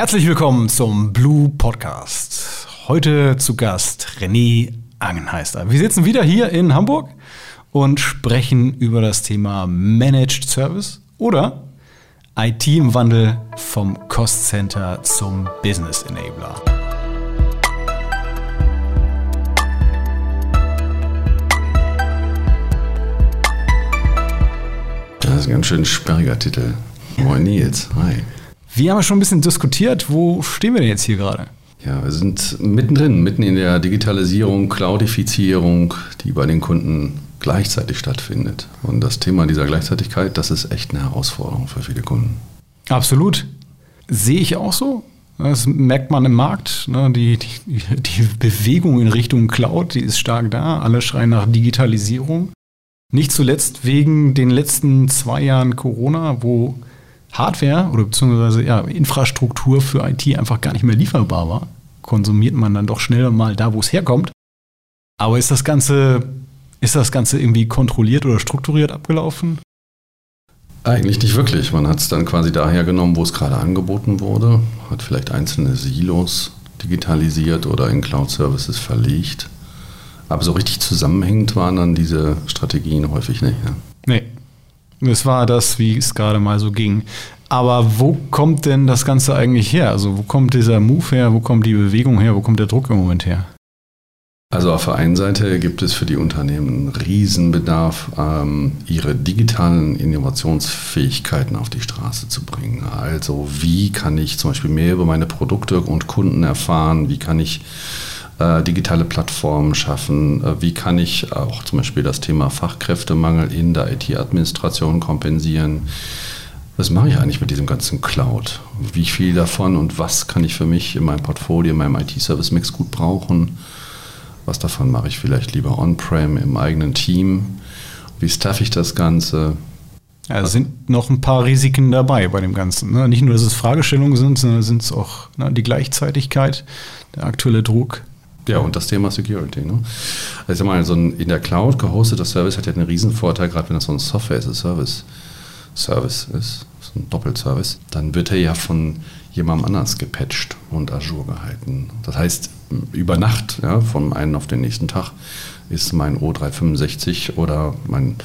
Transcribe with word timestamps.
Herzlich 0.00 0.26
willkommen 0.26 0.70
zum 0.70 1.12
Blue 1.12 1.50
Podcast. 1.50 2.66
Heute 2.88 3.36
zu 3.36 3.54
Gast 3.54 4.06
René 4.18 4.72
Angenheister. 4.98 5.70
Wir 5.70 5.78
sitzen 5.78 6.06
wieder 6.06 6.22
hier 6.24 6.48
in 6.48 6.72
Hamburg 6.72 7.10
und 7.70 8.00
sprechen 8.00 8.72
über 8.78 9.02
das 9.02 9.20
Thema 9.20 9.66
Managed 9.66 10.48
Service 10.48 11.02
oder 11.18 11.64
IT 12.34 12.66
im 12.66 12.94
Wandel 12.94 13.42
vom 13.56 14.08
Cost 14.08 14.46
Center 14.46 15.02
zum 15.02 15.46
Business 15.62 16.02
Enabler. 16.04 16.54
Das 25.20 25.40
ist 25.40 25.46
ein 25.46 25.50
ganz 25.50 25.66
schön 25.66 25.84
sperriger 25.84 26.38
Titel. 26.38 26.72
Moin 27.18 27.42
Nils, 27.42 27.90
hi. 27.96 28.24
Wir 28.74 28.90
haben 28.90 28.98
ja 28.98 29.02
schon 29.02 29.16
ein 29.16 29.20
bisschen 29.20 29.40
diskutiert, 29.40 30.10
wo 30.10 30.42
stehen 30.42 30.74
wir 30.74 30.80
denn 30.80 30.90
jetzt 30.90 31.02
hier 31.02 31.16
gerade? 31.16 31.46
Ja, 31.84 32.04
wir 32.04 32.12
sind 32.12 32.60
mittendrin, 32.60 33.22
mitten 33.22 33.42
in 33.42 33.56
der 33.56 33.78
Digitalisierung, 33.78 34.68
Cloudifizierung, 34.68 35.94
die 36.22 36.32
bei 36.32 36.46
den 36.46 36.60
Kunden 36.60 37.18
gleichzeitig 37.40 37.98
stattfindet. 37.98 38.68
Und 38.82 39.00
das 39.00 39.18
Thema 39.18 39.46
dieser 39.46 39.64
Gleichzeitigkeit, 39.64 40.36
das 40.38 40.50
ist 40.50 40.70
echt 40.72 40.90
eine 40.90 41.02
Herausforderung 41.02 41.68
für 41.68 41.80
viele 41.80 42.02
Kunden. 42.02 42.36
Absolut. 42.88 43.46
Sehe 44.08 44.38
ich 44.40 44.56
auch 44.56 44.72
so. 44.72 45.04
Das 45.38 45.66
merkt 45.66 46.10
man 46.10 46.24
im 46.26 46.34
Markt. 46.34 46.86
Ne? 46.86 47.10
Die, 47.12 47.38
die, 47.38 47.58
die 47.66 48.28
Bewegung 48.38 49.00
in 49.00 49.08
Richtung 49.08 49.48
Cloud, 49.48 49.94
die 49.94 50.00
ist 50.00 50.18
stark 50.18 50.50
da. 50.50 50.80
Alle 50.80 51.00
schreien 51.00 51.30
nach 51.30 51.46
Digitalisierung. 51.50 52.52
Nicht 53.12 53.32
zuletzt 53.32 53.84
wegen 53.84 54.34
den 54.34 54.50
letzten 54.50 55.08
zwei 55.08 55.42
Jahren 55.42 55.76
Corona, 55.76 56.42
wo 56.42 56.76
Hardware 57.32 57.90
oder 57.92 58.04
beziehungsweise 58.04 58.62
ja, 58.62 58.80
Infrastruktur 58.80 59.80
für 59.80 60.06
IT 60.08 60.38
einfach 60.38 60.60
gar 60.60 60.72
nicht 60.72 60.82
mehr 60.82 60.96
lieferbar 60.96 61.48
war. 61.48 61.68
Konsumiert 62.02 62.54
man 62.54 62.74
dann 62.74 62.86
doch 62.86 63.00
schneller 63.00 63.30
mal 63.30 63.56
da, 63.56 63.72
wo 63.72 63.80
es 63.80 63.92
herkommt. 63.92 64.32
Aber 65.18 65.38
ist 65.38 65.50
das 65.50 65.64
Ganze, 65.64 66.22
ist 66.80 66.96
das 66.96 67.12
Ganze 67.12 67.38
irgendwie 67.38 67.68
kontrolliert 67.68 68.24
oder 68.26 68.40
strukturiert 68.40 68.90
abgelaufen? 68.90 69.58
Eigentlich 70.82 71.22
nicht 71.22 71.36
wirklich. 71.36 71.72
Man 71.72 71.86
hat 71.86 72.00
es 72.00 72.08
dann 72.08 72.24
quasi 72.24 72.52
daher 72.52 72.84
genommen, 72.84 73.14
wo 73.16 73.22
es 73.22 73.34
gerade 73.34 73.58
angeboten 73.58 74.20
wurde, 74.20 74.60
hat 74.90 75.02
vielleicht 75.02 75.30
einzelne 75.30 75.76
Silos 75.76 76.52
digitalisiert 76.82 77.66
oder 77.66 77.90
in 77.90 78.00
Cloud-Services 78.00 78.78
verlegt. 78.78 79.50
Aber 80.30 80.42
so 80.42 80.52
richtig 80.52 80.80
zusammenhängend 80.80 81.54
waren 81.54 81.76
dann 81.76 81.94
diese 81.94 82.38
Strategien 82.46 83.10
häufig 83.10 83.42
nicht. 83.42 83.56
Ja. 83.64 83.74
Das 85.00 85.24
war 85.24 85.46
das, 85.46 85.78
wie 85.78 85.96
es 85.96 86.14
gerade 86.14 86.38
mal 86.38 86.58
so 86.58 86.70
ging. 86.72 87.02
Aber 87.48 87.98
wo 87.98 88.16
kommt 88.30 88.66
denn 88.66 88.86
das 88.86 89.04
Ganze 89.04 89.34
eigentlich 89.34 89.72
her? 89.72 89.90
Also 89.90 90.18
wo 90.18 90.22
kommt 90.22 90.54
dieser 90.54 90.78
Move 90.78 91.10
her? 91.10 91.32
Wo 91.32 91.40
kommt 91.40 91.66
die 91.66 91.74
Bewegung 91.74 92.20
her? 92.20 92.36
Wo 92.36 92.40
kommt 92.42 92.60
der 92.60 92.66
Druck 92.66 92.90
im 92.90 92.96
Moment 92.98 93.26
her? 93.26 93.46
Also 94.52 94.72
auf 94.72 94.86
der 94.86 94.96
einen 94.96 95.14
Seite 95.14 95.60
gibt 95.60 95.80
es 95.80 95.94
für 95.94 96.06
die 96.06 96.16
Unternehmen 96.16 96.68
einen 96.68 96.88
Riesenbedarf, 96.88 98.10
ähm, 98.18 98.72
ihre 98.86 99.14
digitalen 99.14 99.94
Innovationsfähigkeiten 99.94 101.54
auf 101.54 101.70
die 101.70 101.80
Straße 101.80 102.28
zu 102.28 102.44
bringen. 102.44 102.82
Also 102.84 103.48
wie 103.60 103.90
kann 103.92 104.18
ich 104.18 104.38
zum 104.38 104.50
Beispiel 104.50 104.70
mehr 104.70 104.94
über 104.94 105.04
meine 105.04 105.26
Produkte 105.26 105.80
und 105.80 106.08
Kunden 106.08 106.42
erfahren? 106.42 107.08
Wie 107.08 107.18
kann 107.18 107.38
ich 107.38 107.60
äh, 108.40 108.62
digitale 108.62 109.04
Plattformen 109.04 109.74
schaffen? 109.74 110.42
Äh, 110.42 110.62
wie 110.62 110.74
kann 110.74 110.98
ich 110.98 111.32
auch 111.32 111.62
zum 111.64 111.78
Beispiel 111.78 112.02
das 112.02 112.20
Thema 112.20 112.50
Fachkräftemangel 112.50 113.52
in 113.52 113.74
der 113.74 113.92
IT-Administration 113.92 114.98
kompensieren? 114.98 115.88
Was 116.76 116.90
mache 116.90 117.08
ich 117.08 117.18
eigentlich 117.18 117.42
mit 117.42 117.50
diesem 117.50 117.66
ganzen 117.66 118.00
Cloud? 118.00 118.60
Wie 118.94 119.04
viel 119.04 119.34
davon 119.34 119.76
und 119.76 119.98
was 119.98 120.26
kann 120.26 120.44
ich 120.44 120.54
für 120.54 120.64
mich 120.64 120.96
in 120.96 121.04
meinem 121.04 121.22
Portfolio, 121.22 121.72
in 121.72 121.78
meinem 121.78 121.96
IT-Service-Mix 121.96 122.72
gut 122.72 122.90
brauchen? 122.90 123.58
Was 124.46 124.58
davon 124.58 124.90
mache 124.90 125.08
ich 125.08 125.18
vielleicht 125.18 125.52
lieber 125.52 125.78
on-prem 125.78 126.38
im 126.38 126.56
eigenen 126.56 126.94
Team? 126.94 127.60
Wie 128.18 128.28
staffe 128.28 128.62
ich 128.62 128.70
das 128.70 128.94
Ganze? 128.94 129.56
Ja, 130.30 130.40
es 130.40 130.52
sind 130.52 130.88
noch 130.88 131.10
ein 131.10 131.20
paar 131.20 131.44
Risiken 131.44 131.90
dabei 131.90 132.28
bei 132.28 132.40
dem 132.40 132.54
Ganzen. 132.54 132.92
Ne? 132.92 133.08
Nicht 133.08 133.22
nur, 133.22 133.34
dass 133.34 133.42
es 133.42 133.52
Fragestellungen 133.52 134.16
sind, 134.16 134.38
sondern 134.38 134.62
sind 134.62 134.82
es 134.82 134.92
auch 134.92 135.28
ne, 135.36 135.52
die 135.52 135.62
Gleichzeitigkeit, 135.62 136.64
der 137.16 137.24
aktuelle 137.24 137.62
Druck. 137.62 138.02
Ja, 138.50 138.58
und 138.58 138.74
das 138.76 138.86
Thema 138.86 139.10
Security. 139.10 139.60
Ne? 139.60 139.78
Also 140.40 140.52
ich 140.52 140.58
sag 140.58 140.66
mal, 140.66 140.84
so 140.84 140.94
ein 140.94 141.16
in 141.18 141.28
der 141.28 141.40
Cloud 141.40 141.78
gehosteter 141.78 142.24
Service 142.24 142.58
hat 142.58 142.66
ja 142.66 142.72
einen 142.72 142.86
riesen 142.86 143.12
Vorteil, 143.12 143.48
gerade 143.48 143.68
wenn 143.68 143.76
das 143.76 143.84
so 143.84 143.92
ein 143.92 143.98
Software-as-a-Service 143.98 145.04
Service 145.76 146.26
ist, 146.36 146.66
so 146.80 146.98
ein 146.98 147.08
Doppelservice, 147.10 147.78
dann 147.90 148.14
wird 148.14 148.32
er 148.32 148.38
ja 148.38 148.54
von 148.54 148.96
jemandem 149.32 149.66
anders 149.66 149.98
gepatcht 149.98 150.56
und 150.70 150.92
Azure 150.92 151.24
gehalten. 151.24 151.90
Das 152.02 152.16
heißt, 152.16 152.50
über 152.92 153.16
Nacht, 153.16 153.60
ja, 153.62 153.80
vom 153.80 154.12
einen 154.12 154.34
auf 154.34 154.48
den 154.48 154.60
nächsten 154.60 154.88
Tag, 154.88 155.12
ist 155.68 155.92
mein 155.92 156.18
O365 156.18 157.36
oder 157.36 157.74
mein 157.86 158.16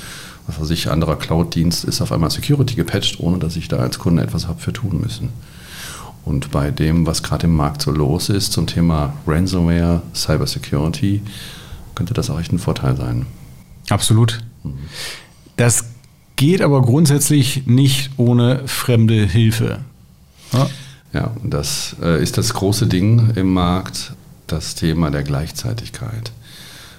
was 0.48 0.62
weiß 0.62 0.70
ich, 0.72 0.92
anderer 0.92 1.16
Cloud-Dienst 1.16 1.86
ist 1.86 2.02
auf 2.02 2.12
einmal 2.12 2.30
Security 2.30 2.76
gepatcht, 2.76 3.20
ohne 3.20 3.40
dass 3.40 3.56
ich 3.56 3.68
da 3.68 3.78
als 3.78 3.98
Kunde 3.98 4.22
etwas 4.22 4.48
habe 4.48 4.62
für 4.62 4.74
tun 4.74 5.02
müssen. 5.02 5.30
Und 6.26 6.52
bei 6.52 6.72
dem, 6.72 7.06
was 7.06 7.22
gerade 7.22 7.46
im 7.46 7.56
Markt 7.56 7.84
so 7.84 7.92
los 7.92 8.30
ist 8.30 8.52
zum 8.52 8.66
Thema 8.66 9.14
Ransomware, 9.28 10.02
Cybersecurity, 10.14 11.22
könnte 11.94 12.14
das 12.14 12.30
auch 12.30 12.40
echt 12.40 12.52
ein 12.52 12.60
Vorteil 12.60 12.98
sein. 12.98 13.28
Absolut. 13.90 14.40
Das 15.56 15.86
geht 16.36 16.62
aber 16.62 16.82
grundsätzlich 16.82 17.68
nicht 17.68 18.10
ohne 18.18 18.68
fremde 18.68 19.26
Hilfe. 19.26 19.80
Ja, 20.52 20.70
ja 21.14 21.32
das 21.44 21.96
äh, 22.02 22.22
ist 22.22 22.38
das 22.40 22.54
große 22.54 22.88
Ding 22.88 23.32
im 23.36 23.54
Markt, 23.54 24.14
das 24.48 24.76
Thema 24.76 25.12
der 25.12 25.24
Gleichzeitigkeit. 25.24 26.32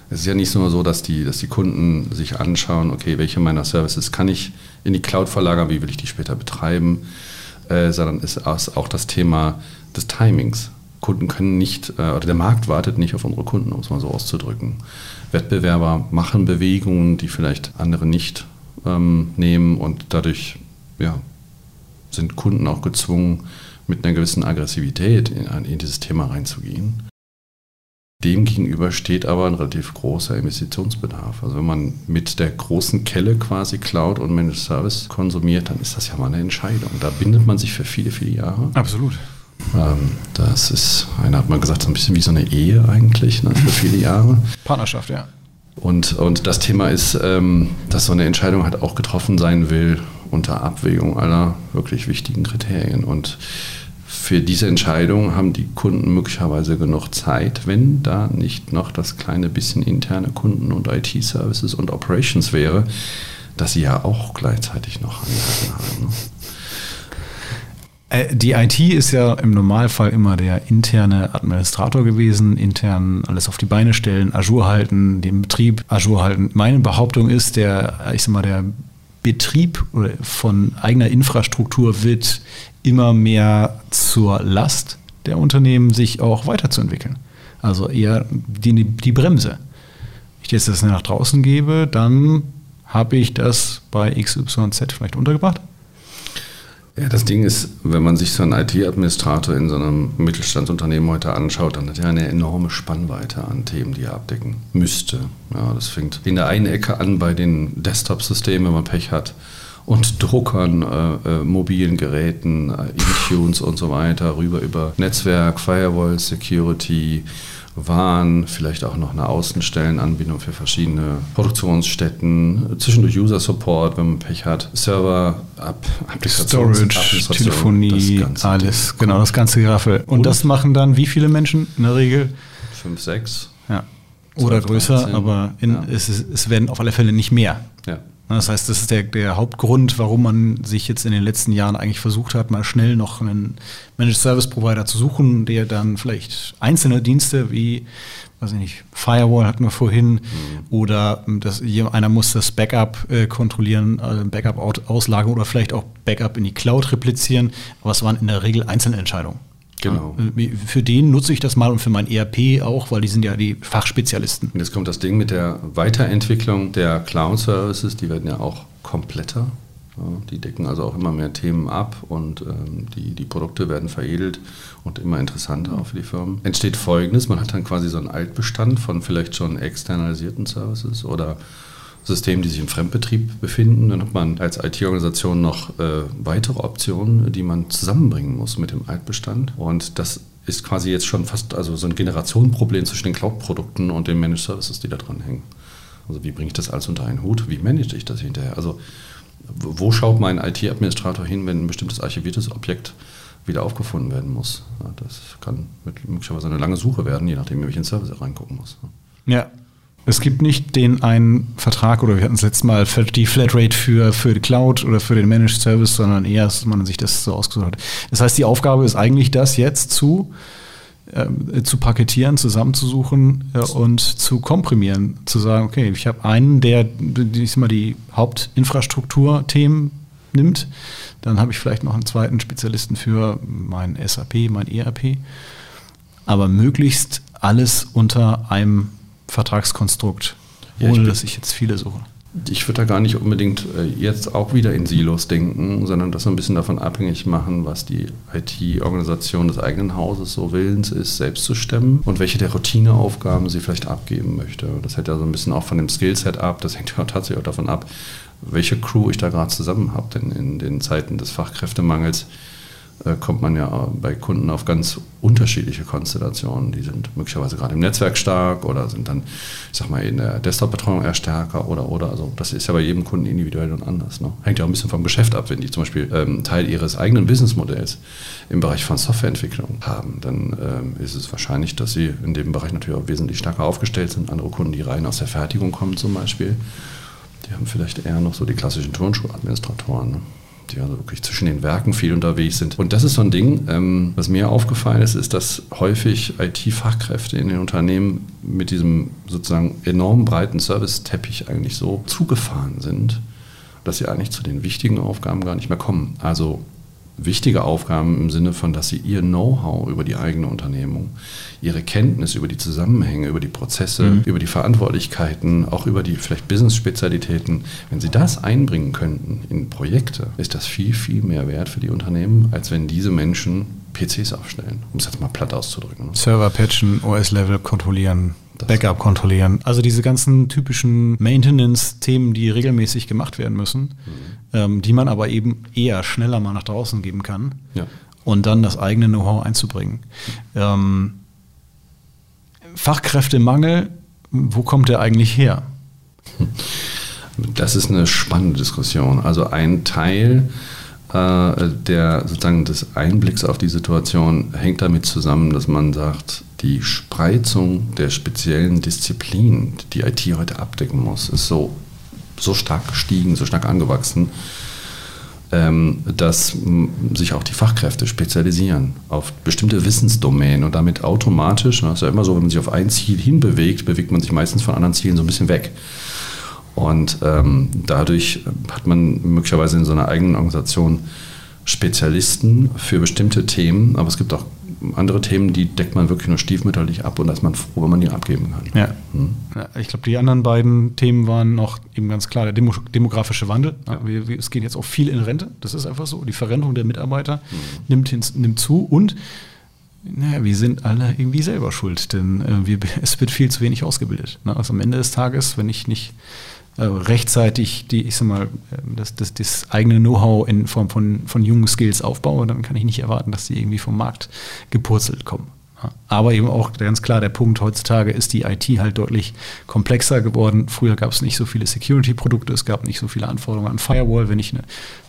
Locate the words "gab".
420.95-421.11, 422.65-422.87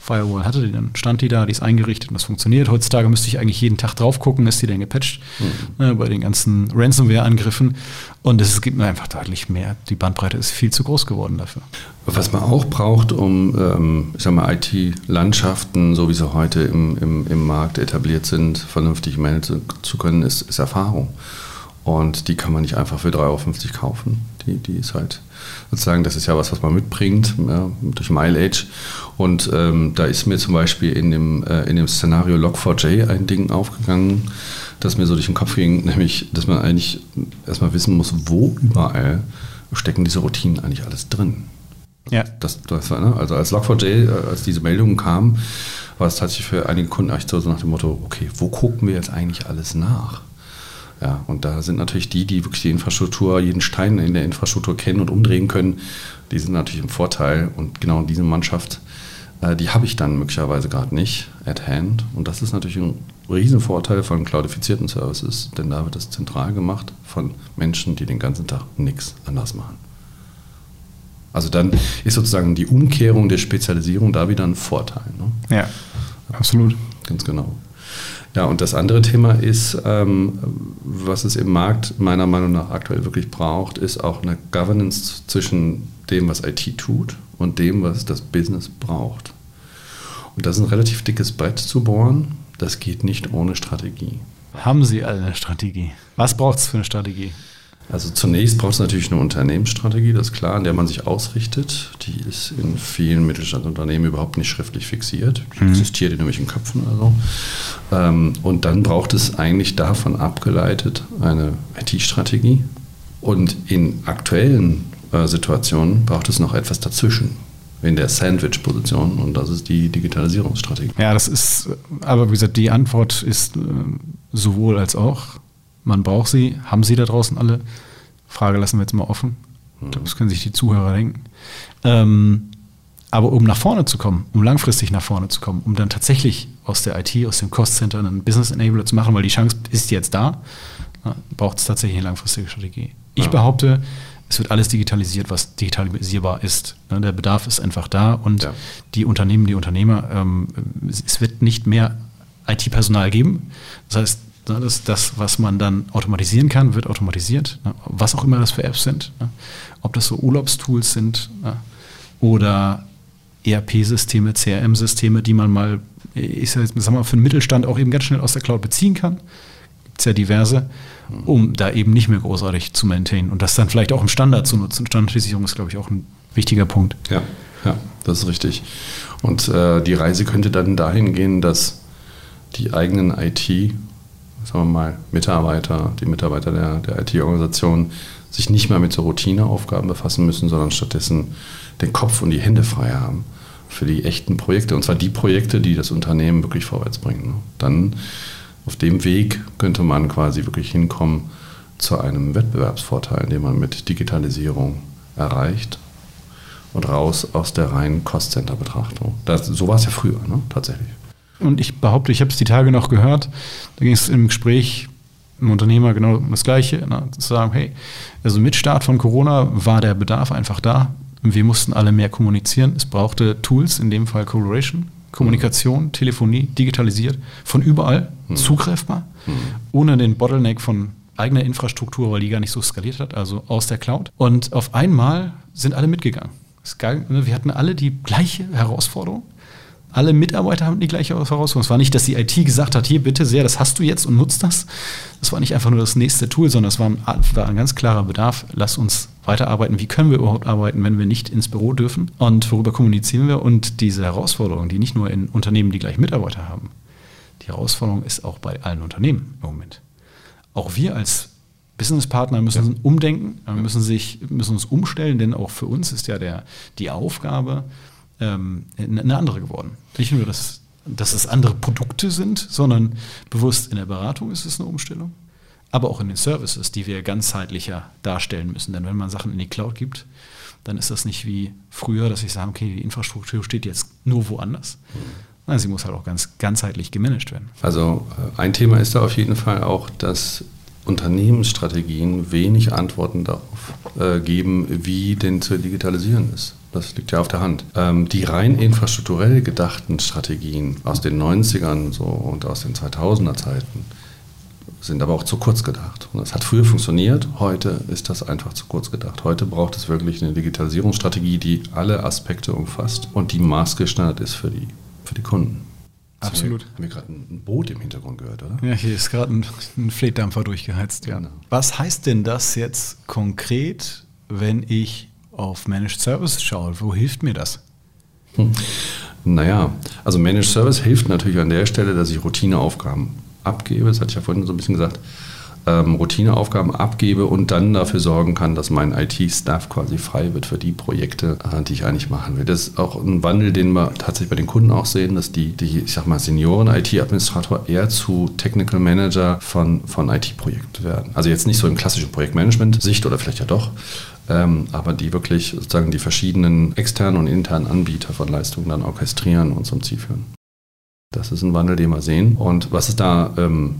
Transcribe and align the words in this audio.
Firewall 0.09 0.45
hatte, 0.45 0.67
dann 0.69 0.91
stand 0.95 1.21
die 1.21 1.29
da, 1.29 1.45
die 1.45 1.53
ist 1.53 1.63
eingerichtet 1.63 2.11
und 2.11 2.15
das 2.15 2.25
funktioniert. 2.25 2.71
Heutzutage 2.71 3.09
müsste 3.11 3.29
ich 3.29 3.39
eigentlich 3.39 3.61
jeden 3.61 3.77
Tag 3.77 3.95
drauf 3.95 4.19
gucken, 4.19 4.47
ist 4.47 4.63
die 4.63 4.67
denn 4.67 4.81
gepatcht 4.81 5.21
mhm. 5.39 5.85
ne, 5.85 5.95
bei 5.95 6.09
den 6.09 6.23
ganzen 6.23 6.71
Ransomware-Angriffen. 6.75 7.77
Und 8.23 8.41
es 8.41 8.63
gibt 8.63 8.79
mir 8.79 8.87
einfach 8.87 9.07
deutlich 9.07 9.51
mehr. 9.51 9.77
Die 9.91 9.97
Bandbreite 9.97 10.39
ist 10.39 10.51
viel 10.51 10.71
zu 10.71 10.83
groß 10.83 11.05
geworden 11.05 11.37
dafür. 11.37 11.61
Was 12.07 12.33
man 12.33 12.43
auch 12.43 12.65
braucht, 12.65 13.13
um 13.13 13.55
ähm, 13.59 14.15
ich 14.17 14.23
sag 14.23 14.33
mal, 14.33 14.51
IT-Landschaften, 14.51 15.95
so 15.95 16.09
wie 16.09 16.15
sie 16.15 16.33
heute 16.33 16.63
im, 16.63 16.97
im, 16.99 17.27
im 17.27 17.47
Markt 17.47 17.77
etabliert 17.77 18.25
sind, 18.25 18.57
vernünftig 18.57 19.19
managen 19.19 19.61
zu 19.83 19.99
können, 19.99 20.23
ist, 20.23 20.41
ist 20.43 20.59
Erfahrung. 20.59 21.09
Und 21.85 22.29
die 22.29 22.35
kann 22.35 22.53
man 22.53 22.63
nicht 22.63 22.77
einfach 22.79 22.99
für 22.99 23.09
3,50 23.09 23.19
Euro 23.19 23.39
kaufen. 23.79 24.23
Die, 24.47 24.57
die 24.57 24.77
ist 24.77 24.95
halt 24.95 25.21
sozusagen, 25.71 26.05
das 26.05 26.17
ist 26.17 26.27
ja 26.27 26.37
was, 26.37 26.53
was 26.53 26.63
man 26.63 26.75
mitbringt 26.75 27.35
ja, 27.47 27.71
durch 27.81 28.11
Mileage. 28.11 28.67
Und 29.17 29.51
ähm, 29.53 29.93
da 29.95 30.05
ist 30.05 30.27
mir 30.27 30.39
zum 30.39 30.55
Beispiel 30.55 30.93
in 30.93 31.11
dem, 31.11 31.45
äh, 31.45 31.63
in 31.65 31.77
dem 31.77 31.89
Szenario 31.89 32.37
Log4j 32.37 33.09
ein 33.09 33.27
Ding 33.27 33.51
aufgegangen, 33.51 34.31
das 34.81 34.97
mir 34.97 35.07
so 35.07 35.15
durch 35.15 35.27
den 35.27 35.35
Kopf 35.35 35.57
ging, 35.57 35.85
nämlich, 35.85 36.29
dass 36.33 36.47
man 36.47 36.59
eigentlich 36.59 37.01
erstmal 37.47 37.73
wissen 37.73 37.97
muss, 37.97 38.15
wo 38.27 38.57
überall 38.61 39.23
stecken 39.73 40.05
diese 40.05 40.21
Routinen 40.21 40.61
eigentlich 40.61 40.85
alles 40.85 41.09
drin. 41.09 41.45
Ja. 42.11 42.25
Das, 42.41 42.63
das 42.63 42.91
war, 42.91 43.01
ne? 43.01 43.15
Also 43.17 43.35
als 43.35 43.53
Log4j, 43.53 43.85
äh, 43.85 44.29
als 44.31 44.43
diese 44.43 44.61
Meldungen 44.61 44.97
kamen, 44.97 45.39
war 45.99 46.07
es 46.07 46.17
tatsächlich 46.17 46.47
für 46.47 46.69
einige 46.69 46.89
Kunden 46.89 47.11
echt 47.11 47.29
so 47.29 47.39
nach 47.41 47.61
dem 47.61 47.71
Motto, 47.71 48.01
okay, 48.05 48.31
wo 48.37 48.49
gucken 48.49 48.89
wir 48.89 48.95
jetzt 48.95 49.11
eigentlich 49.11 49.47
alles 49.47 49.75
nach? 49.75 50.23
Ja, 51.01 51.25
und 51.29 51.45
da 51.45 51.63
sind 51.63 51.77
natürlich 51.77 52.09
die, 52.09 52.25
die 52.25 52.45
wirklich 52.45 52.63
die 52.63 52.71
Infrastruktur, 52.71 53.39
jeden 53.41 53.61
Stein 53.61 53.99
in 53.99 54.15
der 54.15 54.25
Infrastruktur 54.25 54.77
kennen 54.77 55.01
und 55.01 55.11
umdrehen 55.11 55.47
können, 55.47 55.79
die 56.33 56.39
sind 56.39 56.53
natürlich 56.53 56.83
im 56.83 56.89
Vorteil. 56.89 57.51
Und 57.57 57.81
genau 57.81 58.03
diese 58.03 58.25
Mannschaft, 58.25 58.81
äh, 59.41 59.55
die 59.55 59.71
habe 59.71 59.87
ich 59.87 59.97
dann 59.97 60.19
möglicherweise 60.19 60.69
gerade 60.69 60.95
nicht 60.95 61.29
at 61.45 61.69
hand. 61.69 62.05
Und 62.15 62.27
das 62.27 62.43
ist 62.43 62.53
natürlich 62.53 62.79
ein 62.79 62.95
Riesenvorteil 63.31 64.03
von 64.03 64.25
cloudifizierten 64.25 64.89
Services, 64.89 65.51
denn 65.57 65.71
da 65.71 65.85
wird 65.85 65.95
das 65.95 66.11
zentral 66.11 66.53
gemacht 66.53 66.93
von 67.05 67.33
Menschen, 67.57 67.95
die 67.95 68.07
den 68.07 68.19
ganzen 68.19 68.47
Tag 68.47 68.63
nichts 68.77 69.15
anders 69.25 69.55
machen. 69.55 69.77
Also 71.33 71.51
dann 71.51 71.73
ist 72.05 72.15
sozusagen 72.15 72.55
die 72.55 72.67
Umkehrung 72.67 73.29
der 73.29 73.39
Spezialisierung 73.39 74.13
da 74.13 74.29
wieder 74.29 74.45
ein 74.45 74.55
Vorteil. 74.55 75.05
Ne? 75.19 75.57
Ja, 75.57 75.69
absolut. 76.33 76.75
Ganz 77.07 77.25
genau. 77.25 77.55
Ja, 78.35 78.45
und 78.45 78.61
das 78.61 78.75
andere 78.75 79.03
Thema 79.03 79.33
ist, 79.33 79.81
ähm, 79.85 80.39
was 80.85 81.25
es 81.25 81.37
im 81.37 81.49
Markt 81.49 81.99
meiner 81.99 82.27
Meinung 82.27 82.53
nach 82.53 82.71
aktuell 82.71 83.05
wirklich 83.05 83.31
braucht, 83.31 83.79
ist 83.79 84.05
auch 84.05 84.23
eine 84.23 84.39
Governance 84.51 85.23
zwischen 85.27 85.89
dem, 86.11 86.29
was 86.29 86.45
IT 86.45 86.79
tut 86.79 87.17
und 87.39 87.59
dem, 87.59 87.83
was 87.83 88.05
das 88.05 88.21
Business 88.21 88.69
braucht. 88.69 89.33
Und 90.37 90.47
das 90.47 90.57
ist 90.57 90.63
ein 90.63 90.69
relativ 90.69 91.03
dickes 91.03 91.33
Brett 91.33 91.59
zu 91.59 91.83
bohren. 91.83 92.37
Das 92.59 92.81
geht 92.81 93.03
nicht 93.03 93.33
ohne 93.33 93.57
Strategie. 93.57 94.21
Haben 94.55 94.85
Sie 94.85 95.05
eine 95.05 95.35
Strategie? 95.35 95.93
Was 96.17 96.37
braucht 96.37 96.59
es 96.59 96.67
für 96.67 96.77
eine 96.77 96.85
Strategie? 96.85 97.33
Also 97.91 98.11
zunächst 98.11 98.59
braucht 98.59 98.75
es 98.75 98.79
natürlich 98.81 99.11
eine 99.11 99.21
Unternehmensstrategie, 99.21 100.13
das 100.13 100.29
ist 100.29 100.33
klar, 100.35 100.55
an 100.55 100.65
der 100.65 100.75
man 100.75 100.87
sich 100.87 101.07
ausrichtet. 101.07 101.91
Die 102.03 102.29
ist 102.29 102.53
in 102.59 102.77
vielen 102.77 103.27
Mittelstandsunternehmen 103.27 104.09
überhaupt 104.09 104.37
nicht 104.37 104.49
schriftlich 104.49 104.87
fixiert. 104.87 105.43
Die 105.59 105.65
mhm. 105.65 105.71
existiert 105.71 106.13
in 106.13 106.19
irgendwelchen 106.19 106.47
Köpfen 106.47 106.83
oder 106.83 106.97
so. 106.97 107.13
Ähm, 107.93 108.33
und 108.43 108.65
dann 108.67 108.83
braucht 108.83 109.15
es 109.15 109.39
eigentlich 109.39 109.75
davon 109.75 110.17
abgeleitet 110.17 111.03
eine 111.21 111.55
IT-Strategie. 111.81 112.63
Und 113.21 113.57
in 113.67 114.03
aktuellen 114.05 114.85
äh, 115.13 115.27
Situationen 115.27 116.05
braucht 116.05 116.29
es 116.29 116.39
noch 116.39 116.55
etwas 116.55 116.81
dazwischen 116.81 117.37
in 117.83 117.97
der 117.97 118.09
Sandwich-Position 118.09 119.19
und 119.19 119.35
das 119.35 119.51
ist 119.51 119.69
die 119.69 119.89
Digitalisierungsstrategie. 119.89 120.91
Ja, 120.99 121.15
das 121.15 121.29
ist, 121.29 121.69
aber 122.01 122.27
wie 122.27 122.33
gesagt, 122.33 122.57
die 122.57 122.71
Antwort 122.71 123.23
ist 123.23 123.57
äh, 123.57 123.61
sowohl 124.33 124.79
als 124.79 124.97
auch. 124.97 125.39
Man 125.89 126.03
braucht 126.03 126.29
sie. 126.29 126.61
Haben 126.65 126.85
Sie 126.85 126.97
da 126.97 127.07
draußen 127.07 127.39
alle? 127.39 127.61
Frage 128.29 128.59
lassen 128.59 128.77
wir 128.77 128.83
jetzt 128.83 128.93
mal 128.93 129.05
offen. 129.05 129.39
Ich 129.81 129.91
glaube, 129.91 130.05
das 130.05 130.17
können 130.17 130.29
sich 130.29 130.43
die 130.43 130.53
Zuhörer 130.53 130.93
denken. 130.93 131.25
Ähm, 131.83 132.51
aber 133.11 133.33
um 133.33 133.45
nach 133.45 133.57
vorne 133.57 133.87
zu 133.87 133.97
kommen, 133.97 134.27
um 134.35 134.43
langfristig 134.43 134.91
nach 134.91 135.01
vorne 135.01 135.29
zu 135.29 135.41
kommen, 135.41 135.63
um 135.65 135.75
dann 135.75 135.89
tatsächlich 135.89 136.49
aus 136.65 136.83
der 136.83 136.99
IT, 136.99 137.27
aus 137.27 137.39
dem 137.39 137.49
Cost 137.49 137.77
Center 137.77 138.01
einen 138.01 138.23
Business 138.23 138.51
Enabler 138.51 138.85
zu 138.85 138.95
machen, 138.95 139.15
weil 139.15 139.23
die 139.23 139.31
Chance 139.31 139.57
ist 139.71 139.91
jetzt 139.91 140.13
da, 140.13 140.43
braucht 141.35 141.57
es 141.57 141.65
tatsächlich 141.65 141.97
eine 141.97 142.09
langfristige 142.09 142.51
Strategie. 142.51 142.93
Ich 143.15 143.25
ja. 143.25 143.31
behaupte, 143.31 143.83
es 144.29 144.39
wird 144.39 144.51
alles 144.51 144.69
digitalisiert, 144.69 145.31
was 145.31 145.55
digitalisierbar 145.55 146.45
ist. 146.45 146.77
Ne, 146.91 147.01
der 147.01 147.13
Bedarf 147.13 147.47
ist 147.47 147.61
einfach 147.61 147.89
da 147.89 148.13
und 148.13 148.43
ja. 148.43 148.53
die 148.95 149.07
Unternehmen, 149.07 149.47
die 149.47 149.55
Unternehmer, 149.55 150.11
ähm, 150.13 150.49
es 150.87 151.23
wird 151.23 151.41
nicht 151.41 151.67
mehr 151.67 151.97
IT-Personal 152.47 153.09
geben. 153.11 153.51
Das 153.89 154.03
heißt, 154.03 154.19
Ne, 154.19 154.28
das, 154.49 154.85
das, 154.85 155.19
was 155.19 155.39
man 155.39 155.59
dann 155.59 155.87
automatisieren 155.93 156.49
kann, 156.49 156.75
wird 156.75 156.87
automatisiert. 156.87 157.59
Ne, 157.65 157.75
was 157.85 158.15
auch 158.15 158.25
immer 158.25 158.39
das 158.39 158.51
für 158.51 158.65
Apps 158.65 158.83
sind. 158.83 159.13
Ne, 159.21 159.29
ob 159.83 159.93
das 159.93 160.07
so 160.07 160.17
Urlaubstools 160.17 160.93
sind 160.93 161.31
oder 162.21 162.85
ERP-Systeme, 163.45 164.35
CRM-Systeme, 164.35 165.23
die 165.23 165.35
man 165.35 165.51
mal, 165.51 165.81
ich 166.15 166.51
sag 166.51 166.91
mal, 166.91 167.05
für 167.05 167.17
den 167.17 167.23
Mittelstand 167.23 167.67
auch 167.67 167.79
eben 167.79 167.91
ganz 167.91 168.05
schnell 168.05 168.21
aus 168.21 168.33
der 168.33 168.43
Cloud 168.43 168.61
beziehen 168.61 168.95
kann. 168.95 169.17
Gibt 169.85 170.01
es 170.01 170.05
ja 170.05 170.13
diverse, 170.13 170.69
um 171.25 171.55
da 171.55 171.71
eben 171.71 171.93
nicht 171.93 172.09
mehr 172.09 172.19
großartig 172.19 172.73
zu 172.73 172.87
maintainen 172.87 173.31
und 173.31 173.43
das 173.43 173.55
dann 173.55 173.69
vielleicht 173.69 173.93
auch 173.93 174.03
im 174.03 174.09
Standard 174.09 174.47
zu 174.47 174.57
nutzen. 174.57 174.87
Standardisierung 174.87 175.45
ist, 175.45 175.55
glaube 175.55 175.71
ich, 175.71 175.77
auch 175.77 175.91
ein 175.91 176.07
wichtiger 176.35 176.67
Punkt. 176.67 176.97
Ja, 177.11 177.23
ja, 177.65 177.77
das 178.05 178.21
ist 178.21 178.29
richtig. 178.29 178.63
Und 179.23 179.49
äh, 179.49 179.83
die 179.83 179.95
Reise 179.95 180.25
könnte 180.25 180.51
dann 180.51 180.77
dahin 180.77 181.15
gehen, 181.15 181.41
dass 181.41 181.81
die 182.57 182.73
eigenen 182.73 183.11
IT 183.11 183.75
sagen 184.49 184.65
wir 184.65 184.73
mal, 184.73 184.99
Mitarbeiter, 185.13 185.93
die 186.01 186.07
Mitarbeiter 186.07 186.53
der, 186.53 186.77
der 186.77 187.01
IT-Organisation 187.01 187.91
sich 188.31 188.49
nicht 188.49 188.71
mehr 188.71 188.79
mit 188.79 188.93
so 188.93 189.03
Routineaufgaben 189.03 189.89
befassen 189.89 190.25
müssen, 190.25 190.49
sondern 190.49 190.71
stattdessen 190.71 191.35
den 191.83 191.93
Kopf 191.93 192.23
und 192.23 192.31
die 192.31 192.41
Hände 192.41 192.63
frei 192.63 192.93
haben 192.93 193.25
für 193.69 193.85
die 193.85 194.05
echten 194.05 194.39
Projekte. 194.39 194.75
Und 194.75 194.85
zwar 194.85 194.95
die 194.95 195.11
Projekte, 195.11 195.61
die 195.61 195.75
das 195.75 195.91
Unternehmen 195.91 196.43
wirklich 196.43 196.65
vorwärts 196.65 196.99
bringen. 196.99 197.35
Dann 197.59 197.95
auf 198.65 198.77
dem 198.77 199.05
Weg 199.05 199.41
könnte 199.59 199.83
man 199.83 200.09
quasi 200.09 200.47
wirklich 200.47 200.71
hinkommen 200.71 201.31
zu 201.77 202.01
einem 202.01 202.35
Wettbewerbsvorteil, 202.35 203.27
den 203.27 203.43
man 203.43 203.59
mit 203.59 203.89
Digitalisierung 203.89 204.83
erreicht 205.17 205.79
und 206.73 206.89
raus 206.89 207.29
aus 207.35 207.53
der 207.53 207.73
reinen 207.73 208.05
Cost-Center-Betrachtung. 208.05 209.15
So 209.43 209.69
war 209.69 209.77
es 209.77 209.85
ja 209.85 209.91
früher, 209.91 210.21
ne? 210.27 210.41
tatsächlich. 210.49 210.89
Und 211.41 211.61
ich 211.61 211.77
behaupte, 211.77 212.13
ich 212.13 212.21
habe 212.21 212.31
es 212.31 212.37
die 212.37 212.45
Tage 212.45 212.71
noch 212.71 212.89
gehört, 212.89 213.29
da 213.77 213.85
ging 213.85 213.95
es 213.95 214.09
im 214.09 214.27
Gespräch 214.29 214.89
im 215.41 215.51
Unternehmer 215.51 215.95
genau 215.95 216.17
um 216.17 216.31
das 216.31 216.45
Gleiche, 216.45 216.85
ne, 216.89 217.05
zu 217.17 217.29
sagen, 217.29 217.53
hey, 217.53 217.73
also 218.25 218.41
mit 218.41 218.57
Start 218.57 218.85
von 218.85 218.99
Corona 218.99 219.49
war 219.53 219.81
der 219.81 219.95
Bedarf 219.95 220.33
einfach 220.33 220.61
da. 220.61 220.93
Wir 221.23 221.45
mussten 221.45 221.73
alle 221.73 221.93
mehr 221.93 222.09
kommunizieren. 222.09 222.75
Es 222.77 222.87
brauchte 222.87 223.41
Tools, 223.43 223.79
in 223.79 223.91
dem 223.91 224.07
Fall 224.07 224.25
Collaboration, 224.25 224.89
Kommunikation, 225.13 225.85
mhm. 225.85 225.93
Telefonie, 225.93 226.43
digitalisiert, 226.47 227.19
von 227.45 227.63
überall, 227.63 228.09
mhm. 228.29 228.37
zugreifbar, 228.37 229.07
mhm. 229.27 229.33
ohne 229.73 229.97
den 229.97 230.17
Bottleneck 230.17 230.61
von 230.61 230.91
eigener 231.17 231.43
Infrastruktur, 231.45 232.13
weil 232.13 232.21
die 232.21 232.29
gar 232.29 232.41
nicht 232.41 232.53
so 232.53 232.63
skaliert 232.63 233.01
hat, 233.01 233.15
also 233.15 233.43
aus 233.49 233.67
der 233.67 233.79
Cloud. 233.79 234.13
Und 234.17 234.53
auf 234.53 234.75
einmal 234.75 235.33
sind 235.55 235.75
alle 235.75 235.89
mitgegangen. 235.89 236.31
Ne, 236.83 237.27
wir 237.27 237.35
hatten 237.35 237.51
alle 237.51 237.75
die 237.75 237.91
gleiche 238.03 238.47
Herausforderung 238.53 239.23
alle 239.91 240.13
Mitarbeiter 240.13 240.67
haben 240.67 240.81
die 240.81 240.89
gleiche 240.89 241.15
Herausforderung. 241.15 241.63
Es 241.63 241.71
war 241.71 241.79
nicht, 241.79 241.95
dass 241.95 242.05
die 242.05 242.15
IT 242.15 242.35
gesagt 242.45 242.75
hat, 242.75 242.87
hier 242.87 243.03
bitte 243.03 243.25
sehr, 243.25 243.43
das 243.43 243.59
hast 243.59 243.79
du 243.79 243.83
jetzt 243.83 244.07
und 244.07 244.17
nutzt 244.17 244.43
das. 244.43 244.67
Das 245.21 245.33
war 245.33 245.41
nicht 245.41 245.55
einfach 245.55 245.71
nur 245.71 245.81
das 245.81 245.97
nächste 245.97 246.29
Tool, 246.29 246.51
sondern 246.51 246.69
es 246.69 246.79
war 246.79 246.87
ein, 246.87 246.99
war 247.35 247.49
ein 247.49 247.57
ganz 247.57 247.75
klarer 247.75 248.03
Bedarf. 248.03 248.45
Lass 248.53 248.77
uns 248.77 249.09
weiterarbeiten. 249.25 249.81
Wie 249.81 249.87
können 249.87 250.11
wir 250.11 250.19
überhaupt 250.19 250.47
arbeiten, 250.47 250.85
wenn 250.85 250.99
wir 250.99 251.07
nicht 251.07 251.31
ins 251.31 251.49
Büro 251.49 251.73
dürfen? 251.73 252.11
Und 252.19 252.51
worüber 252.53 252.73
kommunizieren 252.73 253.29
wir? 253.29 253.43
Und 253.43 253.81
diese 253.81 254.05
Herausforderung, 254.05 254.69
die 254.69 254.79
nicht 254.79 254.95
nur 254.95 255.11
in 255.11 255.29
Unternehmen, 255.29 255.73
die 255.73 255.79
gleich 255.79 255.99
Mitarbeiter 255.99 256.49
haben, 256.49 256.71
die 257.43 257.47
Herausforderung 257.49 258.03
ist 258.03 258.25
auch 258.25 258.39
bei 258.39 258.63
allen 258.63 258.83
Unternehmen 258.83 259.39
im 259.43 259.49
Moment. 259.49 259.81
Auch 260.53 260.77
wir 260.77 260.97
als 260.97 261.31
Businesspartner 261.79 262.43
müssen 262.43 262.73
ja. 262.73 262.79
umdenken, 262.83 263.41
müssen, 263.55 263.81
sich, 263.81 264.19
müssen 264.29 264.53
uns 264.53 264.65
umstellen, 264.65 265.19
denn 265.19 265.33
auch 265.33 265.51
für 265.51 265.67
uns 265.67 265.93
ist 265.93 266.09
ja 266.09 266.19
der, 266.19 266.43
die 266.79 266.91
Aufgabe, 266.91 267.65
ähm, 268.21 268.67
eine 268.77 269.17
andere 269.17 269.41
geworden. 269.41 269.77
Nicht 269.97 270.13
nur, 270.13 270.25
dass, 270.27 270.61
dass 270.87 271.13
es 271.13 271.27
andere 271.27 271.55
Produkte 271.55 272.11
sind, 272.11 272.39
sondern 272.39 272.95
bewusst 273.31 273.71
in 273.71 273.77
der 273.77 273.87
Beratung 273.87 274.31
ist 274.31 274.47
es 274.47 274.61
eine 274.61 274.69
Umstellung. 274.69 275.13
aber 275.71 275.91
auch 275.91 276.01
in 276.01 276.09
den 276.09 276.17
Services, 276.17 276.73
die 276.73 276.87
wir 276.87 277.03
ganzheitlicher 277.03 277.91
darstellen 278.03 278.53
müssen. 278.53 278.73
Denn 278.73 278.85
wenn 278.85 278.97
man 278.97 279.11
Sachen 279.11 279.33
in 279.33 279.39
die 279.39 279.49
Cloud 279.49 279.75
gibt, 279.75 280.07
dann 280.65 280.79
ist 280.79 280.91
das 280.91 281.05
nicht 281.05 281.27
wie 281.27 281.53
früher, 281.71 282.09
dass 282.09 282.23
ich 282.23 282.33
sage, 282.33 282.51
okay, 282.51 282.75
die 282.77 282.83
Infrastruktur 282.83 283.45
steht 283.45 283.67
jetzt 283.67 283.89
nur 284.05 284.29
woanders. 284.29 284.79
Nein, 285.47 285.59
sie 285.59 285.69
muss 285.69 285.85
halt 285.85 285.95
auch 285.95 286.05
ganz 286.05 286.37
ganzheitlich 286.39 286.91
gemanagt 286.91 287.33
werden. 287.33 287.49
Also 287.63 288.07
äh, 288.37 288.41
ein 288.41 288.53
Thema 288.53 288.79
ist 288.79 288.95
da 288.95 289.01
auf 289.01 289.17
jeden 289.17 289.37
Fall 289.37 289.63
auch, 289.63 289.89
dass 289.89 290.45
Unternehmensstrategien 290.85 292.33
wenig 292.33 292.73
Antworten 292.73 293.25
darauf 293.25 293.75
äh, 293.99 294.21
geben, 294.21 294.67
wie 294.85 295.17
denn 295.17 295.41
zu 295.41 295.59
digitalisieren 295.59 296.33
ist. 296.35 296.55
Das 296.73 296.95
liegt 296.97 297.13
ja 297.13 297.21
auf 297.21 297.29
der 297.29 297.41
Hand. 297.41 297.65
Ähm, 297.75 298.09
die 298.09 298.25
rein 298.25 298.59
infrastrukturell 298.59 299.41
gedachten 299.43 299.99
Strategien 300.01 300.77
aus 300.85 301.01
den 301.01 301.21
90ern 301.21 301.93
so 301.93 302.05
und 302.05 302.45
aus 302.45 302.63
den 302.63 302.75
2000er 302.75 303.37
Zeiten 303.37 303.85
sind 304.81 305.03
aber 305.03 305.15
auch 305.15 305.23
zu 305.23 305.39
kurz 305.39 305.65
gedacht. 305.65 306.09
Und 306.13 306.21
das 306.21 306.35
hat 306.35 306.45
früher 306.45 306.65
funktioniert, 306.65 307.27
heute 307.39 307.81
ist 307.89 308.11
das 308.11 308.23
einfach 308.23 308.53
zu 308.53 308.67
kurz 308.67 308.91
gedacht. 308.91 309.25
Heute 309.25 309.47
braucht 309.47 309.77
es 309.77 309.89
wirklich 309.89 310.23
eine 310.23 310.33
Digitalisierungsstrategie, 310.33 311.39
die 311.39 311.63
alle 311.73 312.05
Aspekte 312.05 312.53
umfasst 312.53 313.09
und 313.13 313.33
die 313.33 313.39
maßgeschneidert 313.39 314.21
ist 314.21 314.35
für 314.35 314.51
die, 314.51 314.69
für 315.05 315.15
die 315.15 315.23
Kunden. 315.23 315.67
Absolut. 316.21 316.65
Haben 316.65 316.83
wir 316.83 316.89
gerade 316.89 317.13
ein 317.13 317.43
Boot 317.45 317.71
im 317.71 317.81
Hintergrund 317.81 318.19
gehört, 318.19 318.43
oder? 318.43 318.59
Ja, 318.63 318.75
hier 318.75 318.95
ist 318.95 319.11
gerade 319.11 319.33
ein, 319.33 319.47
ein 319.77 319.91
Fleetdampfer 319.91 320.43
durchgeheizt. 320.43 321.07
Ja. 321.07 321.19
Genau. 321.19 321.31
Was 321.49 321.79
heißt 321.79 322.07
denn 322.07 322.25
das 322.25 322.57
jetzt 322.57 323.07
konkret, 323.07 324.05
wenn 324.29 324.65
ich 324.69 325.08
auf 325.39 325.69
Managed 325.69 326.01
Service 326.01 326.43
schaue? 326.43 326.73
Wo 326.81 326.95
hilft 326.95 327.23
mir 327.23 327.35
das? 327.35 327.61
Hm. 328.35 328.53
Naja, 329.25 329.73
also 330.05 330.19
Managed 330.19 330.49
Service 330.49 330.79
hilft 330.79 331.09
natürlich 331.09 331.39
an 331.39 331.51
der 331.51 331.67
Stelle, 331.67 331.95
dass 331.95 332.11
ich 332.11 332.23
Routineaufgaben 332.25 333.11
abgebe, 333.45 333.87
das 333.87 334.01
hatte 334.01 334.11
ich 334.11 334.17
ja 334.17 334.21
vorhin 334.21 334.47
so 334.47 334.53
ein 334.53 334.57
bisschen 334.57 334.75
gesagt, 334.75 334.99
ähm, 335.67 335.97
Routineaufgaben 335.97 336.75
abgebe 336.75 337.27
und 337.27 337.51
dann 337.51 337.75
dafür 337.75 338.01
sorgen 338.01 338.35
kann, 338.35 338.55
dass 338.55 338.71
mein 338.71 338.93
IT-Staff 338.93 339.69
quasi 339.69 339.99
frei 339.99 340.33
wird 340.33 340.47
für 340.47 340.57
die 340.57 340.73
Projekte, 340.73 341.39
äh, 341.53 341.63
die 341.63 341.75
ich 341.75 341.85
eigentlich 341.85 342.09
machen 342.09 342.37
will. 342.37 342.45
Das 342.45 342.69
ist 342.69 342.79
auch 342.79 342.97
ein 342.97 343.23
Wandel, 343.23 343.53
den 343.53 343.73
wir 343.73 343.93
tatsächlich 343.95 344.31
bei 344.31 344.37
den 344.37 344.47
Kunden 344.47 344.71
auch 344.71 344.87
sehen, 344.87 345.15
dass 345.15 345.33
die, 345.33 345.53
die 345.53 345.81
ich 345.81 345.93
sag 345.93 346.07
mal, 346.07 346.19
Senioren-IT-Administrator 346.19 347.69
eher 347.69 347.89
zu 347.89 348.31
Technical 348.37 348.81
Manager 348.81 349.39
von, 349.41 349.83
von 349.87 350.09
IT-Projekten 350.09 350.85
werden. 350.85 351.11
Also 351.15 351.29
jetzt 351.29 351.47
nicht 351.47 351.59
so 351.59 351.67
im 351.67 351.77
klassischen 351.77 352.11
Projektmanagement-Sicht 352.11 353.05
oder 353.05 353.19
vielleicht 353.19 353.41
ja 353.41 353.45
doch, 353.45 353.71
aber 354.29 354.93
die 354.93 355.13
wirklich 355.13 355.53
sozusagen 355.55 355.91
die 355.91 355.99
verschiedenen 355.99 356.77
externen 356.77 357.19
und 357.19 357.27
internen 357.27 357.67
Anbieter 357.67 358.13
von 358.13 358.29
Leistungen 358.29 358.69
dann 358.69 358.83
orchestrieren 358.83 359.53
und 359.53 359.65
zum 359.65 359.83
Ziel 359.83 359.99
führen. 359.99 360.27
Das 361.11 361.33
ist 361.33 361.41
ein 361.41 361.55
Wandel, 361.55 361.77
den 361.77 361.89
wir 361.89 362.03
sehen. 362.03 362.37
Und 362.37 362.71
was 362.71 362.91
ist 362.91 363.01
da 363.01 363.33
ähm, 363.39 363.77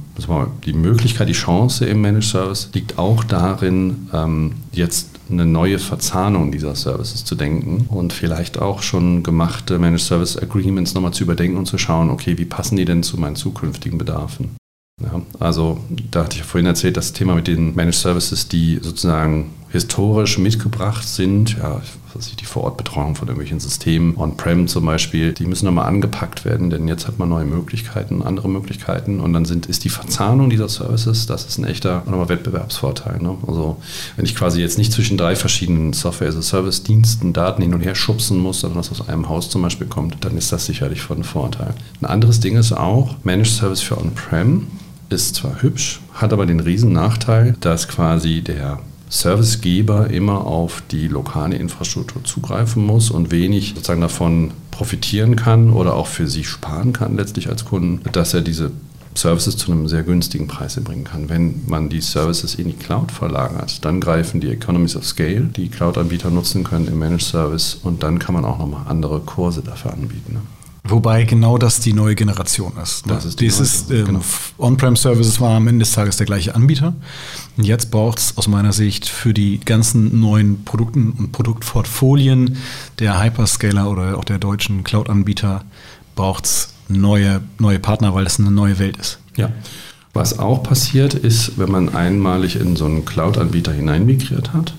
die 0.65 0.73
Möglichkeit, 0.73 1.29
die 1.29 1.35
Chance 1.35 1.85
im 1.85 2.01
Managed 2.01 2.25
Service 2.25 2.71
liegt 2.73 2.99
auch 2.99 3.23
darin, 3.23 4.09
ähm, 4.15 4.53
jetzt 4.73 5.11
eine 5.31 5.45
neue 5.45 5.79
Verzahnung 5.79 6.51
dieser 6.53 6.75
Services 6.75 7.27
zu 7.27 7.35
denken 7.35 7.87
und 7.91 8.15
vielleicht 8.15 8.59
auch 8.59 8.81
schon 8.81 9.23
gemachte 9.23 9.79
Managed 9.79 10.07
Service 10.07 10.39
Agreements 10.39 10.95
nochmal 10.95 11.13
zu 11.13 11.25
überdenken 11.25 11.59
und 11.59 11.67
zu 11.67 11.77
schauen, 11.77 12.09
okay, 12.09 12.39
wie 12.39 12.47
passen 12.47 12.77
die 12.77 12.87
denn 12.87 13.03
zu 13.03 13.19
meinen 13.21 13.37
zukünftigen 13.37 13.99
Bedarfen? 13.99 14.57
Ja, 15.03 15.21
also 15.39 15.79
da 16.11 16.25
hatte 16.25 16.39
ich 16.39 16.43
vorhin 16.45 16.67
erzählt, 16.67 16.97
das 16.97 17.13
Thema 17.13 17.35
mit 17.35 17.47
den 17.47 17.75
Managed 17.75 18.01
Services, 18.01 18.49
die 18.49 18.81
sozusagen 18.83 19.51
historisch 19.71 20.39
mitgebracht 20.39 21.07
sind, 21.07 21.57
ja, 21.59 21.81
was 22.15 22.29
ich, 22.29 22.37
die 22.37 22.47
Vorortbetreuung 22.47 23.15
von 23.15 23.29
irgendwelchen 23.29 23.61
Systemen, 23.61 24.17
On-Prem 24.17 24.67
zum 24.67 24.87
Beispiel, 24.87 25.33
die 25.33 25.45
müssen 25.45 25.67
nochmal 25.67 25.87
angepackt 25.87 26.45
werden, 26.45 26.71
denn 26.71 26.89
jetzt 26.89 27.07
hat 27.07 27.19
man 27.19 27.29
neue 27.29 27.45
Möglichkeiten, 27.45 28.23
andere 28.23 28.49
Möglichkeiten 28.49 29.21
und 29.21 29.33
dann 29.33 29.45
sind, 29.45 29.67
ist 29.67 29.85
die 29.85 29.91
Verzahnung 29.91 30.49
dieser 30.49 30.69
Services, 30.69 31.27
das 31.27 31.45
ist 31.45 31.59
ein 31.59 31.65
echter 31.65 32.03
nochmal 32.07 32.29
Wettbewerbsvorteil. 32.31 33.21
Ne? 33.21 33.37
Also 33.47 33.77
wenn 34.17 34.25
ich 34.25 34.35
quasi 34.35 34.61
jetzt 34.61 34.79
nicht 34.79 34.93
zwischen 34.93 35.19
drei 35.19 35.37
verschiedenen 35.37 35.93
Software-as-a-Service-Diensten 35.93 37.33
Daten 37.33 37.63
hin 37.63 37.75
und 37.75 37.81
her 37.81 37.95
schubsen 37.95 38.39
muss, 38.39 38.61
sondern 38.61 38.79
das 38.79 38.91
aus 38.91 39.09
einem 39.09 39.29
Haus 39.29 39.51
zum 39.51 39.63
Beispiel 39.63 39.87
kommt, 39.87 40.25
dann 40.25 40.37
ist 40.39 40.51
das 40.51 40.67
sicherlich 40.67 41.03
von 41.03 41.25
Vorteil. 41.25 41.75
Ein 42.01 42.07
anderes 42.07 42.41
Ding 42.41 42.57
ist 42.57 42.73
auch 42.73 43.17
Managed 43.23 43.53
Service 43.53 43.83
für 43.83 43.99
On-Prem 43.99 44.67
ist 45.11 45.37
zwar 45.37 45.63
hübsch, 45.63 46.01
hat 46.13 46.33
aber 46.33 46.47
den 46.47 46.61
riesen 46.61 46.93
Nachteil, 46.93 47.57
dass 47.61 47.89
quasi 47.89 48.43
der 48.43 48.79
Servicegeber 49.09 50.11
immer 50.11 50.47
auf 50.47 50.83
die 50.91 51.09
lokale 51.09 51.57
Infrastruktur 51.57 52.25
zugreifen 52.25 52.85
muss 52.85 53.11
und 53.11 53.31
wenig 53.31 53.71
sozusagen 53.75 54.01
davon 54.01 54.53
profitieren 54.71 55.37
kann 55.37 55.71
oder 55.71 55.95
auch 55.95 56.07
für 56.07 56.29
sich 56.29 56.49
sparen 56.49 56.93
kann, 56.93 57.17
letztlich 57.17 57.49
als 57.49 57.65
Kunden, 57.65 58.01
dass 58.13 58.35
er 58.35 58.43
diese 58.43 58.71
Services 59.15 59.57
zu 59.57 59.73
einem 59.73 59.89
sehr 59.89 60.05
günstigen 60.05 60.47
Preis 60.47 60.77
bringen 60.77 61.05
kann. 61.05 61.29
Wenn 61.29 61.63
man 61.67 61.89
die 61.89 62.01
Services 62.01 62.55
in 62.55 62.69
die 62.69 62.75
Cloud 62.75 63.11
verlagert, 63.11 63.85
dann 63.85 64.01
greifen 64.01 64.41
die 64.41 64.51
Economies 64.51 64.95
of 64.95 65.05
Scale, 65.05 65.51
die 65.57 65.69
Cloud-Anbieter 65.69 66.31
nutzen 66.31 66.63
können 66.63 66.87
im 66.87 66.99
Managed 66.99 67.23
Service 67.23 67.79
und 67.83 68.03
dann 68.03 68.19
kann 68.19 68.35
man 68.35 68.45
auch 68.45 68.59
nochmal 68.59 68.87
andere 68.89 69.21
Kurse 69.21 69.63
dafür 69.63 69.93
anbieten. 69.93 70.39
Wobei 70.91 71.25
genau 71.25 71.59
das 71.59 71.81
die 71.81 71.93
neue 71.93 72.15
Generation 72.15 72.73
ist. 72.83 73.07
Ne? 73.07 73.15
Das 73.15 73.25
ist 73.25 73.41
die 73.41 73.45
Dieses 73.45 73.91
ähm, 73.91 74.05
genau. 74.07 74.21
On-Prem-Services 74.59 75.41
war 75.41 75.57
am 75.57 75.69
Ende 75.69 75.85
des 75.85 75.93
Tages 75.93 76.17
der 76.17 76.27
gleiche 76.27 76.55
Anbieter. 76.55 76.95
Und 77.57 77.65
jetzt 77.65 77.91
braucht 77.91 78.19
es 78.19 78.37
aus 78.37 78.49
meiner 78.49 78.73
Sicht 78.73 79.09
für 79.09 79.35
die 79.35 79.61
ganzen 79.61 80.21
neuen 80.21 80.65
Produkten 80.65 81.13
und 81.13 81.33
Produktportfolien 81.33 82.57
der 82.99 83.23
Hyperscaler 83.23 83.91
oder 83.91 84.17
auch 84.17 84.25
der 84.25 84.39
deutschen 84.39 84.85
Cloud-Anbieter 84.85 85.65
braucht 86.15 86.47
es 86.47 86.75
neue, 86.89 87.41
neue 87.59 87.79
Partner, 87.79 88.15
weil 88.15 88.25
das 88.25 88.39
eine 88.41 88.51
neue 88.51 88.79
Welt 88.79 88.97
ist. 88.97 89.19
Ja. 89.37 89.53
Was 90.15 90.39
auch 90.39 90.63
passiert 90.63 91.15
ist, 91.15 91.59
wenn 91.59 91.71
man 91.71 91.95
einmalig 91.95 92.57
in 92.57 92.77
so 92.77 92.87
einen 92.87 93.05
Cloud-Anbieter 93.05 93.73
hineinmigriert 93.73 94.53
hat, 94.53 94.75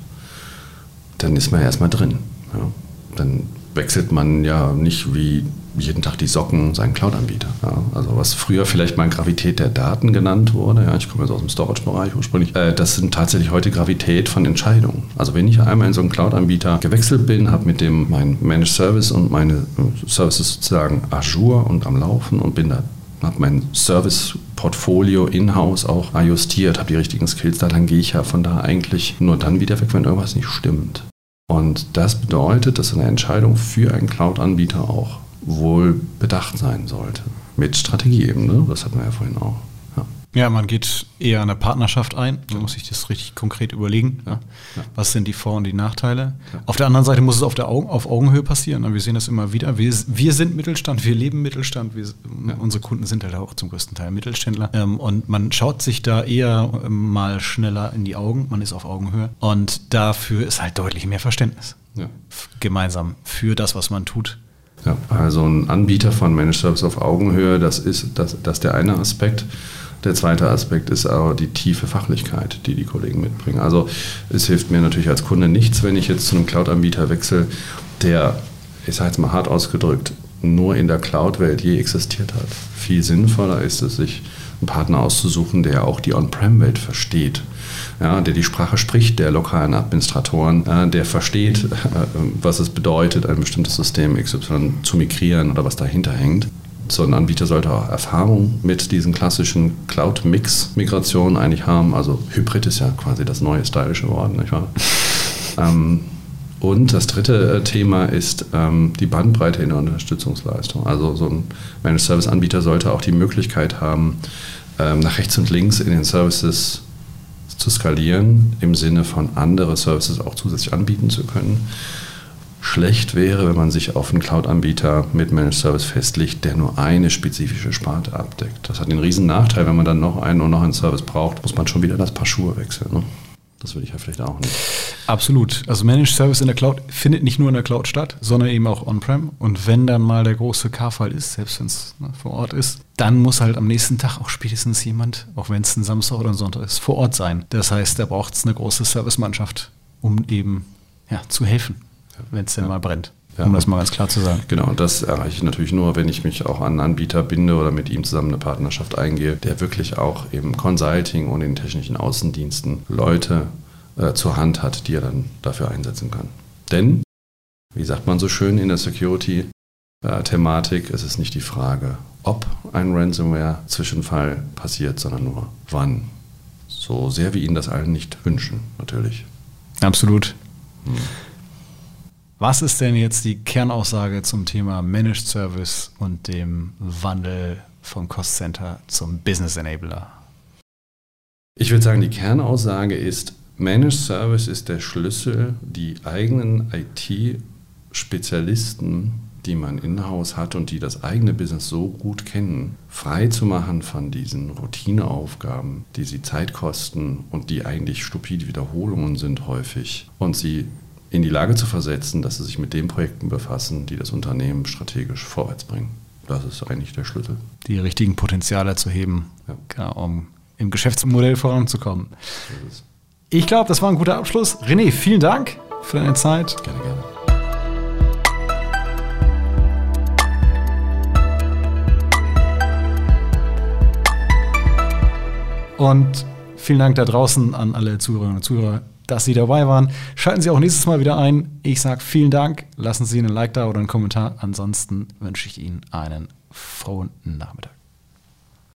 dann 1.20 1.36
ist 1.36 1.52
man 1.52 1.62
erstmal 1.62 1.90
drin. 1.90 2.18
Ja. 2.54 2.72
Dann 3.16 3.44
wechselt 3.76 4.12
man 4.12 4.44
ja 4.44 4.74
nicht 4.74 5.14
wie 5.14 5.46
jeden 5.80 6.02
Tag 6.02 6.18
die 6.18 6.28
Socken 6.28 6.74
seinen 6.76 6.94
Cloud-Anbieter. 6.94 7.48
Ja. 7.62 7.84
Also 7.94 8.16
was 8.16 8.34
früher 8.34 8.66
vielleicht 8.66 8.98
mal 8.98 9.10
Gravität 9.10 9.60
der 9.60 9.70
Daten 9.70 10.14
genannt 10.14 10.54
wurde, 10.54 10.84
ja, 10.84 10.96
ich 10.96 11.10
komme 11.10 11.24
jetzt 11.24 11.32
aus 11.32 11.40
dem 11.40 11.50
Storage-Bereich 11.50 12.16
ursprünglich, 12.16 12.56
äh, 12.56 12.74
das 12.74 12.96
sind 12.96 13.14
tatsächlich 13.14 13.52
heute 13.52 13.72
Gravität 13.72 14.30
von 14.30 14.46
Entscheidungen. 14.46 15.04
Also 15.18 15.34
wenn 15.34 15.48
ich 15.48 15.62
einmal 15.62 15.88
in 15.88 15.94
so 15.94 16.02
einen 16.02 16.10
Cloud-Anbieter 16.10 16.80
gewechselt 16.80 17.26
bin, 17.26 17.52
habe 17.52 17.66
mit 17.66 17.82
dem 17.82 18.10
mein 18.10 18.38
Managed 18.42 18.74
Service 18.74 19.12
und 19.12 19.32
meine 19.32 19.54
äh, 19.54 20.08
Services 20.08 20.56
sozusagen 20.56 21.04
Azure 21.10 21.64
und 21.66 21.86
am 21.86 21.98
Laufen 21.98 22.40
und 22.40 22.56
bin 22.56 22.70
da 22.70 22.84
habe 23.22 23.36
mein 23.40 23.64
Service-Portfolio 23.74 25.28
in-house 25.28 25.86
auch 25.86 26.14
ajustiert, 26.14 26.80
habe 26.80 26.90
die 26.90 26.96
richtigen 26.96 27.28
Skills 27.28 27.58
da, 27.58 27.68
dann 27.68 27.86
gehe 27.86 28.00
ich 28.00 28.14
ja 28.14 28.24
von 28.24 28.44
da 28.44 28.62
eigentlich 28.62 29.16
nur 29.20 29.38
dann 29.38 29.60
wieder 29.60 29.80
weg, 29.82 29.90
wenn 29.94 30.06
irgendwas 30.06 30.36
nicht 30.36 30.48
stimmt. 30.48 31.04
Und 31.50 31.98
das 31.98 32.22
bedeutet, 32.22 32.78
dass 32.78 32.94
eine 32.94 33.04
Entscheidung 33.04 33.56
für 33.58 33.94
einen 33.94 34.08
Cloud-Anbieter 34.08 34.82
auch 34.90 35.20
wohl 35.50 36.00
bedacht 36.20 36.58
sein 36.58 36.88
sollte. 36.88 37.24
Mit 37.58 37.76
Strategie 37.76 38.30
eben, 38.30 38.46
ne? 38.46 38.66
das 38.70 38.86
hatten 38.86 38.98
wir 38.98 39.06
ja 39.06 39.12
vorhin 39.12 39.38
auch. 39.38 39.58
Ja. 39.98 40.06
ja 40.34 40.50
man 40.50 40.68
geht 40.68 41.08
eher 41.18 41.42
eine 41.42 41.56
Partnerschaft 41.56 42.16
ein. 42.16 42.40
Man 42.52 42.62
muss 42.62 42.74
sich 42.74 42.88
das 42.88 43.10
richtig 43.10 43.36
konkret 43.36 43.74
überlegen. 43.74 44.22
Ja. 44.26 44.34
Ja. 44.76 44.84
Was 44.96 45.12
sind 45.12 45.28
die 45.28 45.34
Vor- 45.34 45.56
und 45.56 45.66
die 45.66 45.74
Nachteile? 45.74 46.36
Auf 46.68 46.78
der 46.78 46.86
anderen 46.86 47.04
Seite 47.04 47.22
muss 47.22 47.36
es 47.36 47.44
auf, 47.44 47.56
der 47.56 47.68
Augen, 47.68 47.90
auf 47.90 48.06
Augenhöhe 48.06 48.44
passieren. 48.44 48.94
Wir 48.94 49.02
sehen 49.02 49.16
das 49.16 49.28
immer 49.28 49.52
wieder. 49.52 49.78
Wir, 49.78 49.92
wir 50.08 50.34
sind 50.34 50.56
Mittelstand, 50.56 51.04
wir 51.04 51.16
leben 51.16 51.42
Mittelstand. 51.42 51.96
Wir, 51.96 52.06
unsere 52.60 52.82
Kunden 52.82 53.06
sind 53.06 53.24
halt 53.24 53.36
auch 53.36 53.56
zum 53.56 53.70
größten 53.70 53.96
Teil 53.96 54.12
Mittelständler. 54.12 54.70
Ähm, 54.74 55.00
und 55.00 55.28
man 55.28 55.52
schaut 55.52 55.82
sich 55.82 56.02
da 56.02 56.24
eher 56.24 56.70
ähm, 56.86 57.10
mal 57.10 57.42
schneller 57.42 57.92
in 57.94 58.06
die 58.06 58.16
Augen. 58.16 58.48
Man 58.50 58.62
ist 58.62 58.72
auf 58.72 58.86
Augenhöhe. 58.86 59.30
Und 59.40 59.94
dafür 59.94 60.46
ist 60.48 60.62
halt 60.62 60.78
deutlich 60.78 61.08
mehr 61.08 61.20
Verständnis. 61.20 61.76
Gemeinsam 62.62 63.16
für 63.24 63.56
das, 63.56 63.76
was 63.76 63.90
man 63.90 64.06
tut 64.06 64.38
ja, 64.86 64.98
also 65.10 65.46
ein 65.46 65.70
Anbieter 65.70 66.12
von 66.12 66.34
Managed 66.34 66.62
Service 66.62 66.84
auf 66.84 67.02
Augenhöhe, 67.02 67.60
das 67.60 67.80
ist 67.80 68.08
das, 68.16 68.38
das 68.42 68.60
der 68.60 68.74
eine 68.76 68.98
Aspekt. 68.98 69.46
Der 70.06 70.16
zweite 70.16 70.50
Aspekt 70.50 70.90
ist 70.90 71.06
aber 71.06 71.34
die 71.34 71.48
tiefe 71.48 71.86
Fachlichkeit, 71.86 72.60
die 72.66 72.76
die 72.76 72.86
Kollegen 72.86 73.20
mitbringen. 73.20 73.60
Also 73.60 73.90
es 74.30 74.48
hilft 74.48 74.72
mir 74.72 74.80
natürlich 74.80 75.10
als 75.10 75.26
Kunde 75.26 75.50
nichts, 75.50 75.84
wenn 75.84 75.98
ich 75.98 76.08
jetzt 76.08 76.28
zu 76.28 76.38
einem 76.38 76.46
Cloud-Anbieter 76.46 77.10
wechsle, 77.10 77.48
der, 78.02 78.40
ich 78.88 78.96
sage 78.96 79.10
jetzt 79.10 79.18
mal 79.18 79.34
hart 79.34 79.50
ausgedrückt, 79.50 80.14
nur 80.42 80.78
in 80.78 80.88
der 80.88 81.00
Cloud-Welt 81.00 81.62
je 81.62 81.78
existiert 81.78 82.34
hat. 82.34 82.48
Viel 82.78 83.04
sinnvoller 83.04 83.62
ist 83.62 83.82
es, 83.82 83.98
sich 83.98 84.22
einen 84.62 84.68
Partner 84.68 85.00
auszusuchen, 85.00 85.64
der 85.64 85.86
auch 85.86 86.00
die 86.00 86.14
On-Prem-Welt 86.14 86.78
versteht 86.78 87.42
ja, 88.00 88.22
der 88.22 88.34
die 88.34 88.44
Sprache 88.44 88.78
spricht, 88.78 89.20
der 89.20 89.32
lokalen 89.32 89.74
Administratoren, 89.74 90.64
ja, 90.66 90.86
der 90.86 91.06
versteht, 91.06 91.66
äh, 91.66 91.68
was 92.42 92.60
es 92.60 92.70
bedeutet, 92.70 93.26
ein 93.26 93.40
bestimmtes 93.40 93.76
System 93.76 94.16
XY 94.16 94.74
zu 94.84 94.98
migrieren 94.98 95.52
oder 95.52 95.66
was 95.66 95.76
dahinter 95.76 96.12
hängt. 96.12 96.48
So 96.88 97.04
ein 97.04 97.14
Anbieter 97.14 97.46
sollte 97.46 97.72
auch 97.72 97.90
Erfahrung 97.90 98.60
mit 98.64 98.92
diesen 98.92 99.14
klassischen 99.14 99.74
Cloud-Mix-Migrationen 99.88 101.38
eigentlich 101.38 101.68
haben. 101.68 101.94
Also 101.94 102.20
Hybrid 102.32 102.66
ist 102.66 102.80
ja 102.80 102.90
quasi 102.90 103.26
das 103.26 103.42
neue 103.42 103.64
stylische 103.64 104.08
Wort, 104.08 104.36
nicht 104.36 104.52
wahr? 104.52 104.70
ähm, 105.58 106.02
und 106.60 106.92
das 106.92 107.08
dritte 107.08 107.58
äh, 107.58 107.64
Thema 107.64 108.06
ist 108.06 108.46
ähm, 108.54 108.94
die 109.00 109.06
Bandbreite 109.06 109.64
in 109.64 109.70
der 109.70 109.78
Unterstützungsleistung. 109.78 110.86
Also 110.86 111.16
so 111.16 111.30
ein 111.30 111.44
Managed 111.84 112.06
Service 112.06 112.28
Anbieter 112.28 112.62
sollte 112.62 112.92
auch 112.92 113.02
die 113.02 113.14
Möglichkeit 113.14 113.80
haben, 113.80 114.18
ähm, 114.78 115.00
nach 115.00 115.18
rechts 115.18 115.38
und 115.38 115.50
links 115.50 115.80
in 115.80 115.92
den 115.92 116.04
Services 116.04 116.82
zu 117.58 117.70
skalieren, 117.70 118.56
im 118.62 118.76
Sinne 118.76 119.04
von 119.04 119.30
andere 119.36 119.78
Services 119.78 120.20
auch 120.20 120.36
zusätzlich 120.36 120.74
anbieten 120.74 121.10
zu 121.10 121.24
können. 121.24 121.68
Schlecht 122.62 123.16
wäre, 123.16 123.48
wenn 123.48 123.56
man 123.56 123.72
sich 123.72 123.96
auf 123.96 124.12
einen 124.12 124.22
Cloud-Anbieter 124.22 125.06
mit 125.14 125.32
Managed 125.32 125.56
Service 125.56 125.86
festlegt, 125.86 126.44
der 126.44 126.58
nur 126.58 126.78
eine 126.78 127.10
spezifische 127.10 127.72
Sparte 127.72 128.14
abdeckt. 128.14 128.68
Das 128.68 128.82
hat 128.82 128.92
den 128.92 129.00
riesen 129.00 129.26
Nachteil, 129.26 129.66
wenn 129.66 129.78
man 129.78 129.86
dann 129.86 130.02
noch 130.02 130.22
einen 130.22 130.42
und 130.42 130.52
noch 130.52 130.62
einen 130.62 130.74
Service 130.74 131.02
braucht, 131.02 131.42
muss 131.42 131.56
man 131.56 131.68
schon 131.68 131.82
wieder 131.82 131.96
das 131.96 132.14
Paar 132.14 132.26
Schuhe 132.26 132.58
wechseln. 132.58 132.92
Ne? 132.94 133.04
Das 133.60 133.76
will 133.76 133.84
ich 133.84 133.90
ja 133.90 133.98
vielleicht 133.98 134.22
auch 134.22 134.40
nicht. 134.40 134.56
Absolut. 135.06 135.64
Also 135.68 135.84
Managed 135.84 136.16
Service 136.16 136.40
in 136.40 136.48
der 136.48 136.56
Cloud 136.56 136.82
findet 136.88 137.24
nicht 137.24 137.40
nur 137.40 137.50
in 137.50 137.54
der 137.54 137.64
Cloud 137.64 137.88
statt, 137.88 138.16
sondern 138.22 138.50
eben 138.50 138.66
auch 138.68 138.88
on-prem. 138.88 139.32
Und 139.38 139.68
wenn 139.68 139.86
dann 139.86 140.02
mal 140.02 140.24
der 140.24 140.36
große 140.36 140.70
K-Fall 140.70 141.12
ist, 141.12 141.34
selbst 141.34 141.60
wenn 141.60 141.68
es 141.68 141.96
ne, 142.00 142.12
vor 142.14 142.32
Ort 142.32 142.54
ist, 142.54 142.80
dann 142.96 143.18
muss 143.18 143.42
halt 143.42 143.58
am 143.58 143.68
nächsten 143.68 143.98
Tag 143.98 144.20
auch 144.22 144.30
spätestens 144.30 144.84
jemand, 144.86 145.28
auch 145.36 145.50
wenn 145.50 145.62
es 145.62 145.76
ein 145.76 145.84
Samstag 145.84 146.20
oder 146.20 146.30
ein 146.30 146.36
Sonntag 146.36 146.64
ist, 146.64 146.78
vor 146.78 146.96
Ort 146.96 147.16
sein. 147.16 147.46
Das 147.50 147.72
heißt, 147.72 148.00
da 148.00 148.06
braucht 148.06 148.34
es 148.34 148.46
eine 148.46 148.54
große 148.54 148.86
Servicemannschaft, 148.86 149.72
um 150.00 150.24
eben 150.30 150.66
ja, 151.10 151.22
zu 151.28 151.46
helfen, 151.46 151.82
wenn 152.32 152.46
es 152.46 152.56
denn 152.56 152.64
ja. 152.64 152.70
mal 152.70 152.80
brennt. 152.80 153.12
Ja. 153.40 153.46
Um 153.46 153.54
das 153.54 153.68
mal 153.68 153.78
ganz 153.78 153.92
klar 153.92 154.10
zu 154.10 154.20
sagen. 154.20 154.42
Genau, 154.50 154.66
und 154.66 154.82
das 154.82 155.02
erreiche 155.02 155.38
ich 155.38 155.44
natürlich 155.44 155.72
nur, 155.72 155.96
wenn 155.96 156.10
ich 156.10 156.26
mich 156.26 156.46
auch 156.46 156.60
an 156.60 156.74
einen 156.74 156.82
Anbieter 156.82 157.24
binde 157.24 157.56
oder 157.56 157.72
mit 157.72 157.90
ihm 157.90 158.04
zusammen 158.04 158.28
eine 158.28 158.38
Partnerschaft 158.38 158.98
eingehe, 158.98 159.38
der 159.38 159.62
wirklich 159.62 159.98
auch 159.98 160.26
im 160.32 160.58
Consulting 160.58 161.30
und 161.30 161.40
in 161.40 161.56
technischen 161.56 161.96
Außendiensten 161.96 162.84
Leute 162.90 163.48
äh, 163.96 164.12
zur 164.14 164.36
Hand 164.36 164.62
hat, 164.62 164.90
die 164.90 164.96
er 164.96 165.00
dann 165.00 165.24
dafür 165.42 165.72
einsetzen 165.72 166.12
kann. 166.12 166.28
Denn, 166.70 167.02
wie 167.74 167.86
sagt 167.86 168.08
man 168.08 168.20
so 168.20 168.28
schön 168.28 168.58
in 168.58 168.68
der 168.68 168.78
Security-Thematik, 168.78 170.90
es 170.90 171.04
ist 171.04 171.18
nicht 171.18 171.34
die 171.34 171.40
Frage, 171.40 171.98
ob 172.24 172.46
ein 172.74 172.94
Ransomware-Zwischenfall 172.94 174.44
passiert, 174.56 175.00
sondern 175.00 175.24
nur 175.24 175.48
wann. 175.70 176.10
So 176.68 177.10
sehr 177.10 177.34
wir 177.34 177.42
Ihnen 177.42 177.56
das 177.56 177.70
allen 177.70 177.94
nicht 177.94 178.18
wünschen, 178.26 178.60
natürlich. 178.78 179.24
Absolut. 179.80 180.36
Hm. 180.84 180.96
Was 182.42 182.62
ist 182.62 182.80
denn 182.80 182.96
jetzt 182.96 183.26
die 183.26 183.36
Kernaussage 183.36 184.22
zum 184.22 184.46
Thema 184.46 184.82
Managed 184.82 185.28
Service 185.28 185.92
und 186.00 186.30
dem 186.30 186.72
Wandel 186.80 187.58
vom 187.82 188.08
Cost 188.08 188.38
Center 188.38 188.80
zum 188.88 189.20
Business 189.20 189.58
Enabler? 189.58 190.10
Ich 191.60 191.70
würde 191.70 191.84
sagen, 191.84 192.00
die 192.00 192.10
Kernaussage 192.10 192.96
ist, 192.96 193.34
Managed 193.58 194.00
Service 194.00 194.48
ist 194.48 194.70
der 194.70 194.80
Schlüssel, 194.80 195.56
die 195.60 195.96
eigenen 196.06 196.72
IT-Spezialisten, 196.72 199.12
die 199.46 199.56
man 199.56 199.78
in-house 199.78 200.38
hat 200.38 200.56
und 200.56 200.72
die 200.72 200.80
das 200.80 201.04
eigene 201.04 201.34
Business 201.34 201.68
so 201.68 201.90
gut 201.90 202.26
kennen, 202.26 202.78
frei 202.88 203.28
zu 203.28 203.46
machen 203.46 203.82
von 203.82 204.12
diesen 204.12 204.52
Routineaufgaben, 204.52 205.84
die 205.98 206.06
sie 206.06 206.22
Zeit 206.22 206.54
kosten 206.54 207.26
und 207.32 207.50
die 207.50 207.66
eigentlich 207.66 208.06
stupide 208.06 208.48
Wiederholungen 208.48 209.18
sind 209.18 209.46
häufig 209.46 210.10
und 210.20 210.38
sie 210.38 210.70
in 211.12 211.22
die 211.22 211.30
Lage 211.30 211.56
zu 211.56 211.66
versetzen, 211.66 212.22
dass 212.22 212.38
sie 212.38 212.44
sich 212.44 212.60
mit 212.60 212.74
den 212.74 212.88
Projekten 212.88 213.30
befassen, 213.30 213.86
die 213.86 213.96
das 213.96 214.12
Unternehmen 214.12 214.66
strategisch 214.66 215.24
vorwärts 215.24 215.64
bringen. 215.64 215.90
Das 216.28 216.46
ist 216.46 216.64
eigentlich 216.70 216.94
der 216.94 217.04
Schlüssel. 217.04 217.38
Die 217.66 217.80
richtigen 217.80 218.16
Potenziale 218.16 218.76
zu 218.76 218.90
heben, 218.90 219.32
ja. 219.48 219.56
genau, 219.68 219.92
um 219.94 220.28
im 220.58 220.70
Geschäftsmodell 220.70 221.36
voranzukommen. 221.36 222.08
Ich 223.30 223.48
glaube, 223.48 223.68
das 223.68 223.82
war 223.82 223.90
ein 223.90 223.96
guter 223.96 224.18
Abschluss. 224.18 224.58
René, 224.62 224.92
vielen 224.92 225.20
Dank 225.20 225.58
für 225.82 225.98
deine 225.98 226.14
Zeit. 226.14 226.56
Gerne, 226.64 226.80
gerne. 226.82 227.04
Und 235.78 236.26
vielen 236.58 236.80
Dank 236.80 236.96
da 236.96 237.06
draußen 237.06 237.56
an 237.56 237.74
alle 237.74 237.98
Zuhörerinnen 237.98 238.38
und 238.38 238.44
Zuhörer, 238.44 238.82
dass 239.12 239.26
Sie 239.26 239.34
dabei 239.34 239.68
waren. 239.68 239.92
Schalten 240.16 240.42
Sie 240.42 240.50
auch 240.50 240.60
nächstes 240.60 240.86
Mal 240.86 241.00
wieder 241.00 241.18
ein. 241.18 241.60
Ich 241.64 241.82
sage 241.82 242.02
vielen 242.02 242.32
Dank. 242.32 242.66
Lassen 242.76 243.06
Sie 243.06 243.20
einen 243.20 243.30
Like 243.30 243.54
da 243.54 243.68
oder 243.68 243.80
einen 243.80 243.88
Kommentar. 243.88 244.36
Ansonsten 244.40 245.08
wünsche 245.20 245.48
ich 245.48 245.60
Ihnen 245.60 245.82
einen 245.92 246.28
frohen 246.52 247.10
Nachmittag. 247.24 247.79